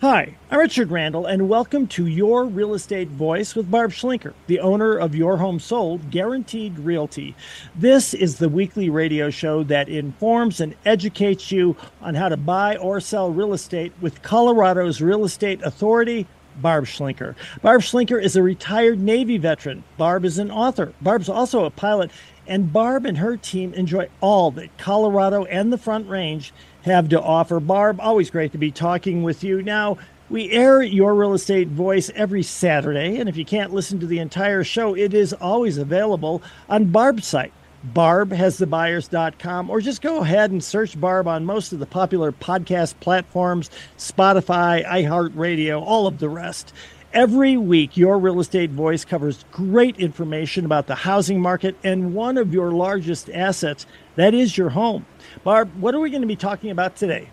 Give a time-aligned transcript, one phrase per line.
[0.00, 4.60] Hi, I'm Richard Randall, and welcome to Your Real Estate Voice with Barb Schlinker, the
[4.60, 7.34] owner of Your Home Sold Guaranteed Realty.
[7.74, 12.76] This is the weekly radio show that informs and educates you on how to buy
[12.76, 16.28] or sell real estate with Colorado's Real Estate Authority.
[16.62, 17.34] Barb Schlinker.
[17.62, 19.82] Barb Schlinker is a retired Navy veteran.
[19.96, 20.92] Barb is an author.
[21.00, 22.12] Barb's also a pilot,
[22.46, 27.20] and Barb and her team enjoy all that Colorado and the Front Range have to
[27.20, 27.60] offer.
[27.60, 29.62] Barb, always great to be talking with you.
[29.62, 29.98] Now,
[30.30, 34.18] we air your real estate voice every Saturday, and if you can't listen to the
[34.18, 37.52] entire show, it is always available on Barb's site,
[37.94, 43.70] barbhasthebuyers.com, or just go ahead and search Barb on most of the popular podcast platforms
[43.96, 46.74] Spotify, iHeartRadio, all of the rest.
[47.14, 52.36] Every week, your real estate voice covers great information about the housing market and one
[52.36, 53.86] of your largest assets,
[54.18, 55.06] that is your home.
[55.44, 57.30] Barb, what are we going to be talking about today?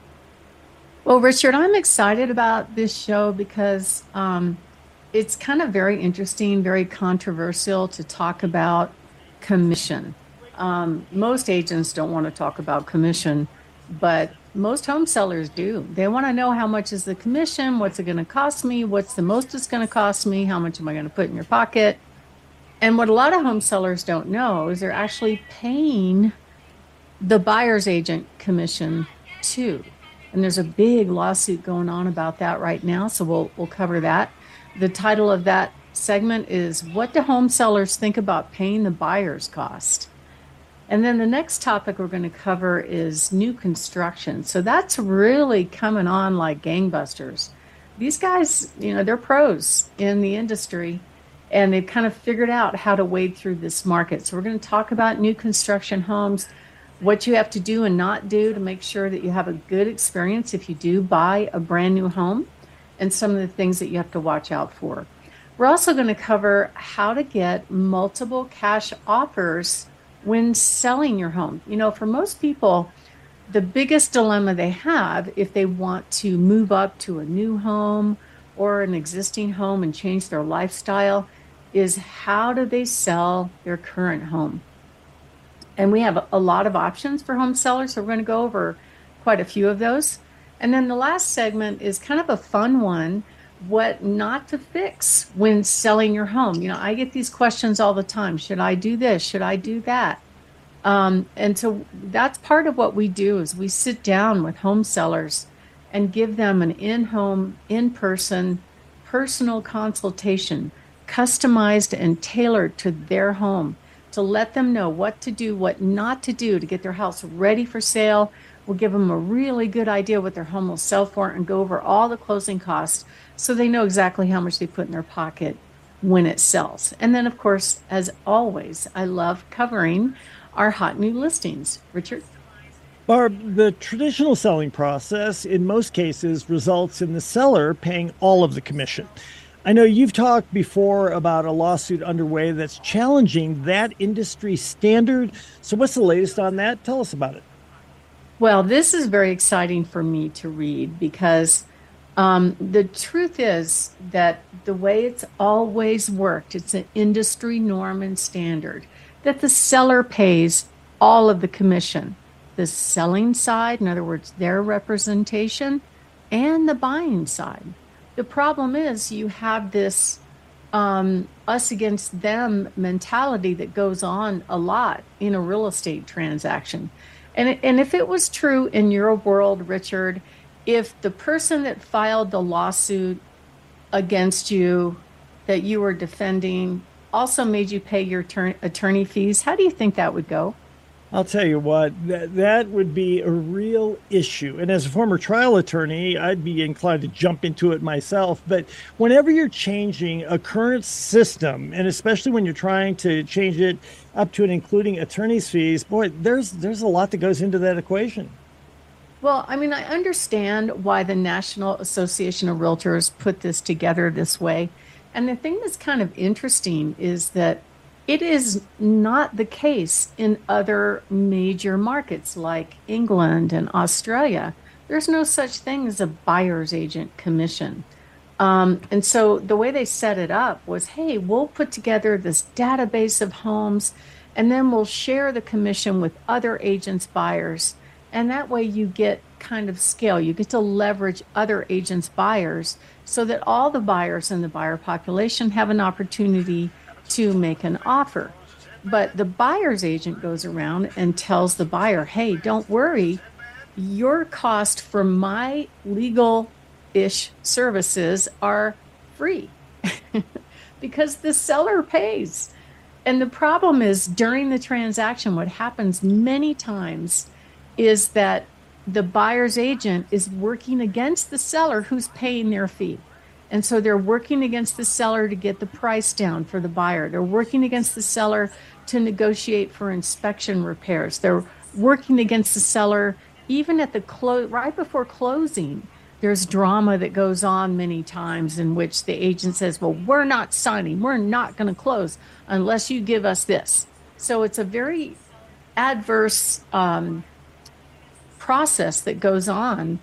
[1.04, 4.58] Well, Richard, I'm excited about this show because um,
[5.12, 8.94] it's kind of very interesting, very controversial to talk about
[9.42, 10.14] commission.
[10.56, 13.48] Um, most agents don't want to talk about commission,
[13.90, 15.88] but most home sellers do.
[15.94, 18.84] They want to know how much is the commission, what's it going to cost me,
[18.84, 21.30] what's the most it's going to cost me, how much am I going to put
[21.30, 21.98] in your pocket.
[22.80, 26.32] And what a lot of home sellers don't know is they're actually paying
[27.22, 29.08] the buyer's agent commission
[29.42, 29.84] too.
[30.34, 34.00] And there's a big lawsuit going on about that right now, so we'll we'll cover
[34.02, 34.32] that.
[34.80, 39.48] The title of that segment is What do home sellers think about paying the buyer's
[39.48, 40.10] cost?
[40.88, 44.44] And then the next topic we're going to cover is new construction.
[44.44, 47.50] So that's really coming on like gangbusters.
[47.98, 51.00] These guys, you know, they're pros in the industry
[51.50, 54.26] and they've kind of figured out how to wade through this market.
[54.26, 56.50] So we're going to talk about new construction homes
[57.00, 59.54] what you have to do and not do to make sure that you have a
[59.54, 62.48] good experience if you do buy a brand new home,
[63.00, 65.06] and some of the things that you have to watch out for.
[65.58, 69.88] We're also going to cover how to get multiple cash offers
[70.24, 71.62] when selling your home.
[71.68, 72.92] You know, for most people,
[73.52, 78.18] the biggest dilemma they have if they want to move up to a new home
[78.58, 81.28] or an existing home and change their lifestyle
[81.74, 84.62] is how do they sell their current home?
[85.78, 87.94] And we have a lot of options for home sellers.
[87.94, 88.78] So we're going to go over
[89.24, 90.20] quite a few of those.
[90.60, 93.24] And then the last segment is kind of a fun one
[93.68, 96.62] what not to fix when selling your home.
[96.62, 99.24] You know, I get these questions all the time should I do this?
[99.24, 100.22] Should I do that?
[100.84, 104.84] Um, and so that's part of what we do is we sit down with home
[104.84, 105.48] sellers
[105.92, 108.62] and give them an in-home in-person
[109.06, 110.72] personal consultation
[111.08, 113.78] customized and tailored to their home
[114.16, 117.24] to let them know what to do, what not to do to get their house
[117.24, 118.32] ready for sale.
[118.66, 121.60] We'll give them a really good idea what their home will sell for and go
[121.60, 123.04] over all the closing costs
[123.36, 125.58] so they know exactly how much they put in their pocket
[126.02, 126.94] when it sells.
[126.98, 130.16] And then, of course, as always, I love covering
[130.54, 131.80] our hot new listings.
[131.92, 132.24] Richard?
[133.08, 138.56] Barb, the traditional selling process in most cases results in the seller paying all of
[138.56, 139.10] the commission.
[139.68, 145.32] I know you've talked before about a lawsuit underway that's challenging that industry standard.
[145.64, 146.84] So, what's the latest on that?
[146.84, 147.44] Tell us about it.
[148.38, 151.66] Well, this is very exciting for me to read because
[152.16, 158.20] um, the truth is that the way it's always worked, it's an industry norm and
[158.20, 158.86] standard
[159.24, 160.66] that the seller pays
[161.02, 162.16] all of the commission.
[162.56, 165.82] The selling side, in other words, their representation,
[166.30, 167.74] and the buying side.
[168.16, 170.20] The problem is you have this
[170.74, 176.90] um, us against them mentality that goes on a lot in a real estate transaction.
[177.36, 180.22] And, and if it was true in your world, Richard,
[180.66, 183.22] if the person that filed the lawsuit
[183.92, 184.98] against you
[185.46, 186.84] that you were defending
[187.14, 188.26] also made you pay your
[188.62, 190.56] attorney fees, how do you think that would go?
[191.14, 194.58] I'll tell you what, that, that would be a real issue.
[194.60, 198.42] And as a former trial attorney, I'd be inclined to jump into it myself.
[198.48, 198.66] But
[198.98, 203.78] whenever you're changing a current system, and especially when you're trying to change it
[204.16, 207.78] up to and including attorney's fees, boy, there's there's a lot that goes into that
[207.78, 208.30] equation.
[209.22, 214.42] Well, I mean, I understand why the National Association of Realtors put this together this
[214.42, 214.70] way.
[215.14, 217.62] And the thing that's kind of interesting is that
[218.08, 224.54] it is not the case in other major markets like England and Australia.
[224.88, 227.84] There's no such thing as a buyer's agent commission.
[228.40, 232.46] Um, and so the way they set it up was hey, we'll put together this
[232.56, 233.94] database of homes
[234.36, 237.76] and then we'll share the commission with other agents, buyers.
[238.12, 240.20] And that way you get kind of scale.
[240.20, 244.78] You get to leverage other agents' buyers so that all the buyers in the buyer
[244.78, 246.70] population have an opportunity
[247.10, 248.32] to make an offer.
[248.84, 253.20] But the buyer's agent goes around and tells the buyer, hey, don't worry,
[253.76, 256.50] your cost for my legal
[256.94, 258.76] ish services are
[259.18, 259.50] free
[260.82, 262.54] because the seller pays.
[263.06, 267.28] And the problem is during the transaction, what happens many times
[267.78, 268.46] is that
[268.88, 273.00] the buyer's agent is working against the seller who's paying their fee.
[273.52, 277.10] And so they're working against the seller to get the price down for the buyer.
[277.10, 278.52] They're working against the seller
[278.88, 281.20] to negotiate for inspection repairs.
[281.20, 281.44] They're
[281.76, 283.16] working against the seller
[283.48, 285.88] even at the close right before closing.
[286.22, 290.54] There's drama that goes on many times in which the agent says, "Well, we're not
[290.54, 291.00] signing.
[291.00, 293.86] We're not going to close unless you give us this."
[294.18, 295.18] So it's a very
[295.78, 297.24] adverse um,
[298.40, 300.00] process that goes on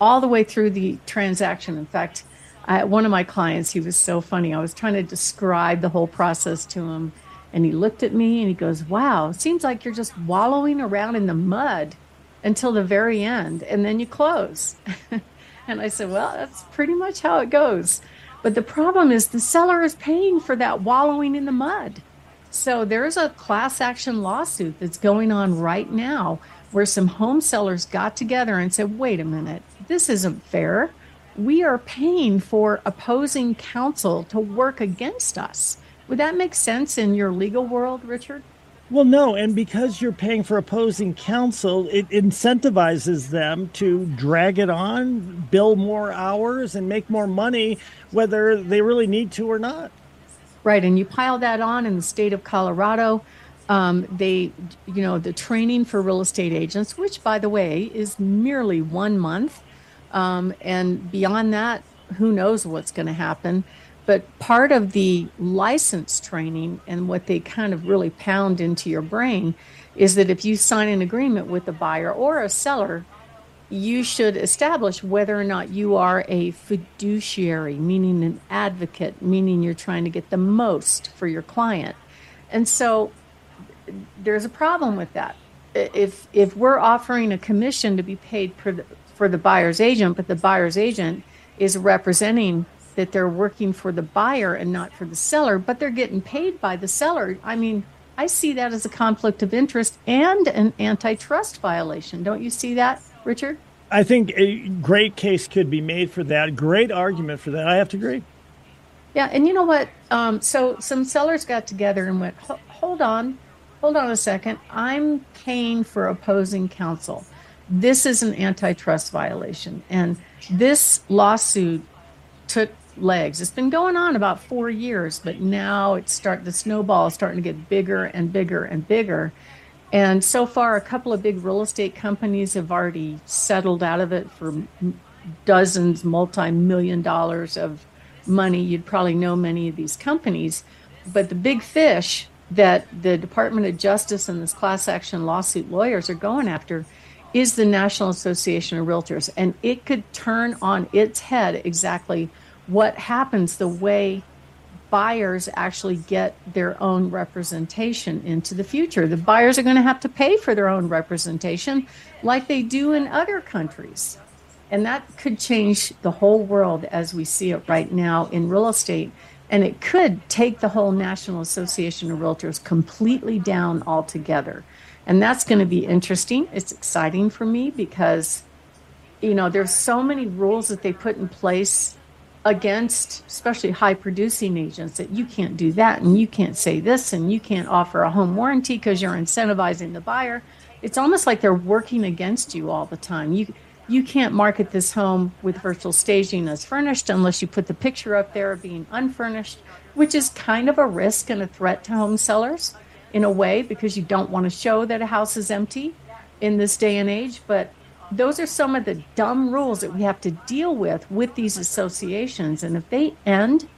[0.00, 1.78] all the way through the transaction.
[1.78, 2.24] In fact,
[2.66, 4.54] I, one of my clients, he was so funny.
[4.54, 7.12] I was trying to describe the whole process to him,
[7.52, 11.16] and he looked at me and he goes, Wow, seems like you're just wallowing around
[11.16, 11.94] in the mud
[12.42, 14.76] until the very end, and then you close.
[15.68, 18.00] and I said, Well, that's pretty much how it goes.
[18.42, 22.02] But the problem is the seller is paying for that wallowing in the mud.
[22.50, 26.38] So there's a class action lawsuit that's going on right now
[26.70, 30.90] where some home sellers got together and said, Wait a minute, this isn't fair.
[31.36, 35.78] We are paying for opposing counsel to work against us.
[36.08, 38.42] Would that make sense in your legal world, Richard?
[38.90, 44.68] Well, no, and because you're paying for opposing counsel, it incentivizes them to drag it
[44.68, 47.78] on, bill more hours, and make more money,
[48.10, 49.90] whether they really need to or not.
[50.62, 53.24] Right, and you pile that on in the state of Colorado.
[53.70, 54.52] Um, they,
[54.86, 59.18] you know, the training for real estate agents, which, by the way, is merely one
[59.18, 59.62] month,
[60.14, 61.82] um, and beyond that,
[62.16, 63.64] who knows what's going to happen.
[64.06, 69.02] But part of the license training and what they kind of really pound into your
[69.02, 69.54] brain
[69.96, 73.04] is that if you sign an agreement with a buyer or a seller,
[73.70, 79.74] you should establish whether or not you are a fiduciary, meaning an advocate, meaning you're
[79.74, 81.96] trying to get the most for your client.
[82.50, 83.10] And so
[84.22, 85.34] there's a problem with that.
[85.74, 88.54] If if we're offering a commission to be paid
[89.14, 91.24] for the buyer's agent, but the buyer's agent
[91.58, 92.66] is representing
[92.96, 96.60] that they're working for the buyer and not for the seller, but they're getting paid
[96.60, 97.38] by the seller.
[97.42, 97.84] I mean,
[98.16, 102.22] I see that as a conflict of interest and an antitrust violation.
[102.22, 103.58] Don't you see that, Richard?
[103.90, 106.56] I think a great case could be made for that.
[106.56, 107.66] Great argument for that.
[107.66, 108.22] I have to agree.
[109.14, 109.88] Yeah, and you know what?
[110.10, 113.38] Um, so some sellers got together and went, "Hold on,
[113.80, 114.58] hold on a second.
[114.70, 117.24] I'm paying for opposing counsel.
[117.68, 120.18] This is an antitrust violation, and
[120.50, 121.82] this lawsuit
[122.46, 123.40] took legs.
[123.40, 127.42] It's been going on about four years, but now it's start the snowball is starting
[127.42, 129.32] to get bigger and bigger and bigger.
[129.92, 134.12] And so far, a couple of big real estate companies have already settled out of
[134.12, 134.54] it for
[135.44, 137.86] dozens, multi-million dollars of
[138.26, 138.62] money.
[138.62, 140.64] You'd probably know many of these companies,
[141.06, 146.10] but the big fish that the Department of Justice and this class action lawsuit lawyers
[146.10, 146.84] are going after
[147.34, 152.30] is the National Association of Realtors, and it could turn on its head exactly
[152.68, 154.22] what happens the way
[154.88, 159.08] buyers actually get their own representation into the future.
[159.08, 161.88] The buyers are going to have to pay for their own representation
[162.22, 164.18] like they do in other countries.
[164.70, 168.68] And that could change the whole world as we see it right now in real
[168.68, 169.10] estate.
[169.50, 174.64] And it could take the whole National Association of Realtors completely down altogether.
[175.06, 176.48] And that's going to be interesting.
[176.52, 178.42] It's exciting for me because,
[179.20, 181.96] you know, there's so many rules that they put in place
[182.44, 187.14] against especially high producing agents that you can't do that and you can't say this
[187.14, 190.42] and you can't offer a home warranty because you're incentivizing the buyer.
[190.82, 193.32] It's almost like they're working against you all the time.
[193.32, 193.52] You
[193.86, 198.16] you can't market this home with virtual staging as furnished unless you put the picture
[198.16, 199.58] up there being unfurnished
[199.94, 202.74] which is kind of a risk and a threat to home sellers
[203.14, 205.94] in a way because you don't want to show that a house is empty
[206.42, 207.72] in this day and age but
[208.16, 211.56] those are some of the dumb rules that we have to deal with with these
[211.56, 212.62] associations.
[212.62, 213.68] And if they end,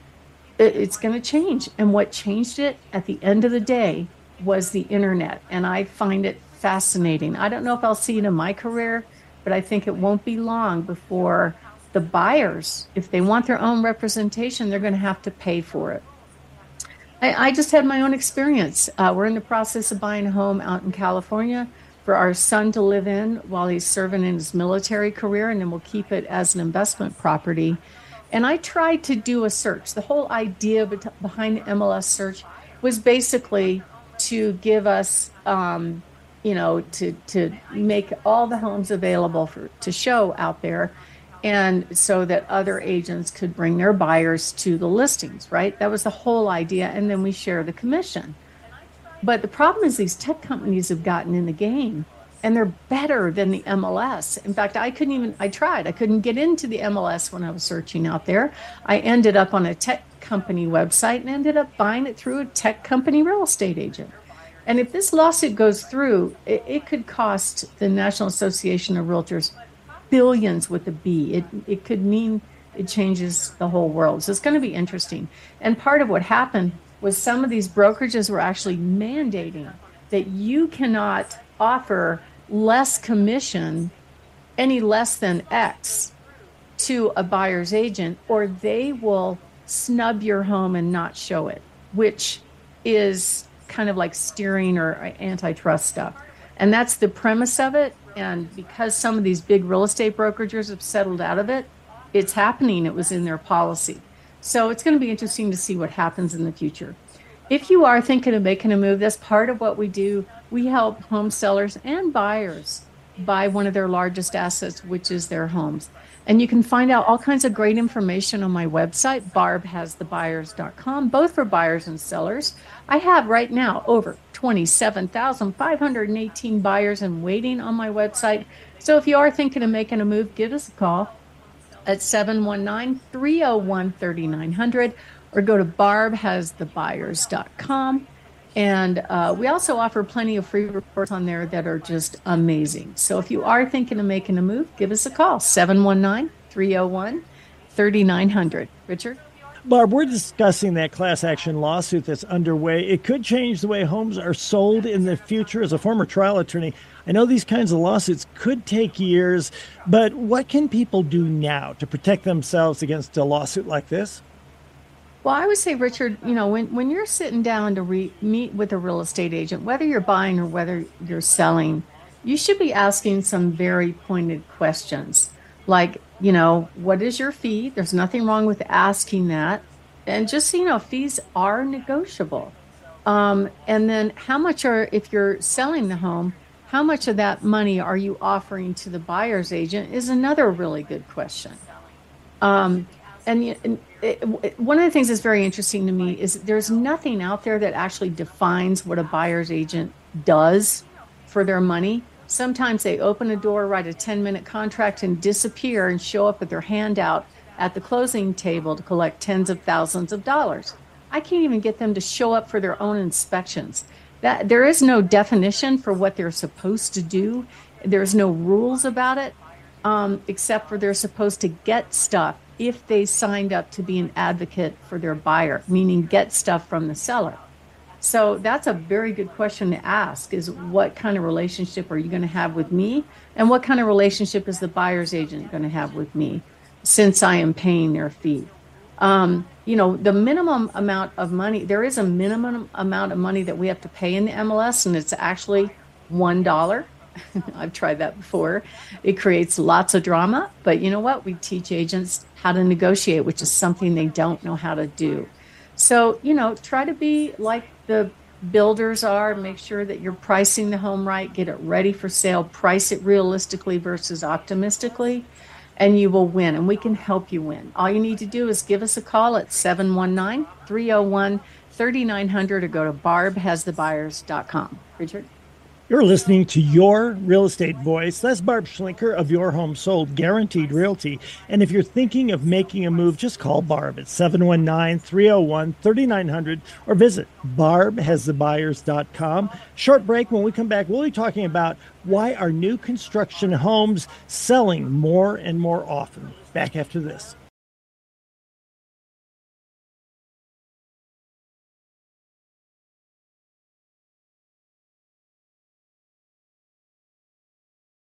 [0.59, 1.69] it's going to change.
[1.77, 4.07] And what changed it at the end of the day
[4.43, 5.41] was the internet.
[5.49, 7.35] And I find it fascinating.
[7.35, 9.05] I don't know if I'll see it in my career,
[9.43, 11.55] but I think it won't be long before
[11.93, 15.93] the buyers, if they want their own representation, they're going to have to pay for
[15.93, 16.03] it.
[17.21, 18.89] I, I just had my own experience.
[18.97, 21.67] Uh, we're in the process of buying a home out in California
[22.05, 25.71] for our son to live in while he's serving in his military career, and then
[25.71, 27.75] we'll keep it as an investment property.
[28.31, 29.93] And I tried to do a search.
[29.93, 32.43] The whole idea behind the MLS search
[32.81, 33.81] was basically
[34.19, 36.03] to give us, um,
[36.43, 40.91] you know, to to make all the homes available for to show out there,
[41.47, 45.49] and so that other agents could bring their buyers to the listings.
[45.49, 48.35] Right, that was the whole idea, and then we share the commission.
[49.23, 52.05] But the problem is these tech companies have gotten in the game
[52.43, 54.43] and they're better than the MLS.
[54.45, 57.49] In fact, I couldn't even, I tried, I couldn't get into the MLS when I
[57.49, 58.53] was searching out there.
[58.85, 62.45] I ended up on a tech company website and ended up buying it through a
[62.45, 64.11] tech company real estate agent.
[64.67, 69.51] And if this lawsuit goes through, it, it could cost the National Association of Realtors
[70.09, 71.33] billions with a B.
[71.33, 72.41] It, it could mean
[72.75, 74.23] it changes the whole world.
[74.23, 75.27] So it's going to be interesting.
[75.59, 79.71] And part of what happened was some of these brokerages were actually mandating
[80.09, 83.91] that you cannot offer less commission,
[84.57, 86.13] any less than X,
[86.77, 91.61] to a buyer's agent, or they will snub your home and not show it,
[91.93, 92.39] which
[92.85, 96.15] is kind of like steering or antitrust stuff.
[96.57, 97.95] And that's the premise of it.
[98.15, 101.65] And because some of these big real estate brokerages have settled out of it,
[102.13, 102.85] it's happening.
[102.85, 104.01] It was in their policy.
[104.41, 106.95] So it's going to be interesting to see what happens in the future.
[107.49, 110.25] If you are thinking of making a move, that's part of what we do.
[110.49, 112.81] We help home sellers and buyers
[113.19, 115.89] buy one of their largest assets, which is their homes.
[116.25, 121.33] And you can find out all kinds of great information on my website, barbhasthebuyers.com, both
[121.33, 122.55] for buyers and sellers.
[122.89, 128.45] I have right now over 27,518 buyers and waiting on my website.
[128.77, 131.09] So if you are thinking of making a move, give us a call
[131.87, 134.93] at 719 301 3900
[135.31, 138.07] or go to barbhasthebuyers.com.
[138.55, 142.93] And uh, we also offer plenty of free reports on there that are just amazing.
[142.95, 147.25] So if you are thinking of making a move, give us a call 719 301
[147.71, 148.69] 3900.
[148.85, 149.17] Richard?
[149.67, 152.87] Barb, we're discussing that class action lawsuit that's underway.
[152.87, 155.61] It could change the way homes are sold in the future.
[155.61, 156.73] As a former trial attorney,
[157.05, 159.51] I know these kinds of lawsuits could take years,
[159.85, 164.21] but what can people do now to protect themselves against a lawsuit like this?
[165.25, 168.53] Well, I would say, Richard, you know, when, when you're sitting down to re- meet
[168.53, 171.83] with a real estate agent, whether you're buying or whether you're selling,
[172.23, 175.31] you should be asking some very pointed questions.
[175.67, 177.69] Like, you know, what is your fee?
[177.69, 179.61] There's nothing wrong with asking that.
[180.05, 182.53] And just so you know, fees are negotiable.
[183.05, 186.33] Um, and then how much are, if you're selling the home,
[186.67, 190.83] how much of that money are you offering to the buyer's agent is another really
[190.83, 191.53] good question.
[192.41, 192.87] Um,
[193.25, 197.21] and, and it, one of the things that's very interesting to me is there's nothing
[197.21, 199.93] out there that actually defines what a buyer's agent
[200.25, 200.83] does
[201.25, 202.03] for their money.
[202.27, 206.41] Sometimes they open a door, write a 10 minute contract, and disappear and show up
[206.41, 207.25] with their handout
[207.57, 210.75] at the closing table to collect tens of thousands of dollars.
[211.09, 213.85] I can't even get them to show up for their own inspections.
[214.21, 217.47] That there is no definition for what they're supposed to do.
[217.85, 219.33] There's no rules about it,
[219.85, 224.11] um, except for they're supposed to get stuff if they signed up to be an
[224.15, 227.37] advocate for their buyer, meaning get stuff from the seller.
[227.99, 232.09] So that's a very good question to ask is what kind of relationship are you
[232.09, 233.03] going to have with me?
[233.35, 236.41] And what kind of relationship is the buyer's agent going to have with me
[236.83, 238.47] since I am paying their fee?
[238.99, 243.43] Um, you know, the minimum amount of money, there is a minimum amount of money
[243.43, 245.69] that we have to pay in the MLS, and it's actually
[246.11, 246.85] $1.
[247.55, 248.63] I've tried that before.
[249.03, 251.25] It creates lots of drama, but you know what?
[251.25, 255.27] We teach agents how to negotiate, which is something they don't know how to do.
[255.75, 258.11] So, you know, try to be like the
[258.51, 262.43] builders are, make sure that you're pricing the home right, get it ready for sale,
[262.43, 265.25] price it realistically versus optimistically,
[265.77, 266.55] and you will win.
[266.55, 267.71] And we can help you win.
[267.75, 271.39] All you need to do is give us a call at 719 301
[271.71, 274.79] 3900 or go to barbhasthebuyers.com.
[274.97, 275.25] Richard?
[275.89, 278.19] You're listening to Your Real Estate Voice.
[278.19, 281.17] That's Barb Schlinker of Your Home Sold Guaranteed Realty.
[281.47, 286.61] And if you're thinking of making a move, just call Barb at 719 301 3900
[286.87, 287.25] or visit
[287.55, 289.49] barbhasthebuyers.com.
[289.75, 290.29] Short break.
[290.29, 295.37] When we come back, we'll be talking about why are new construction homes selling more
[295.37, 296.33] and more often.
[296.51, 297.36] Back after this.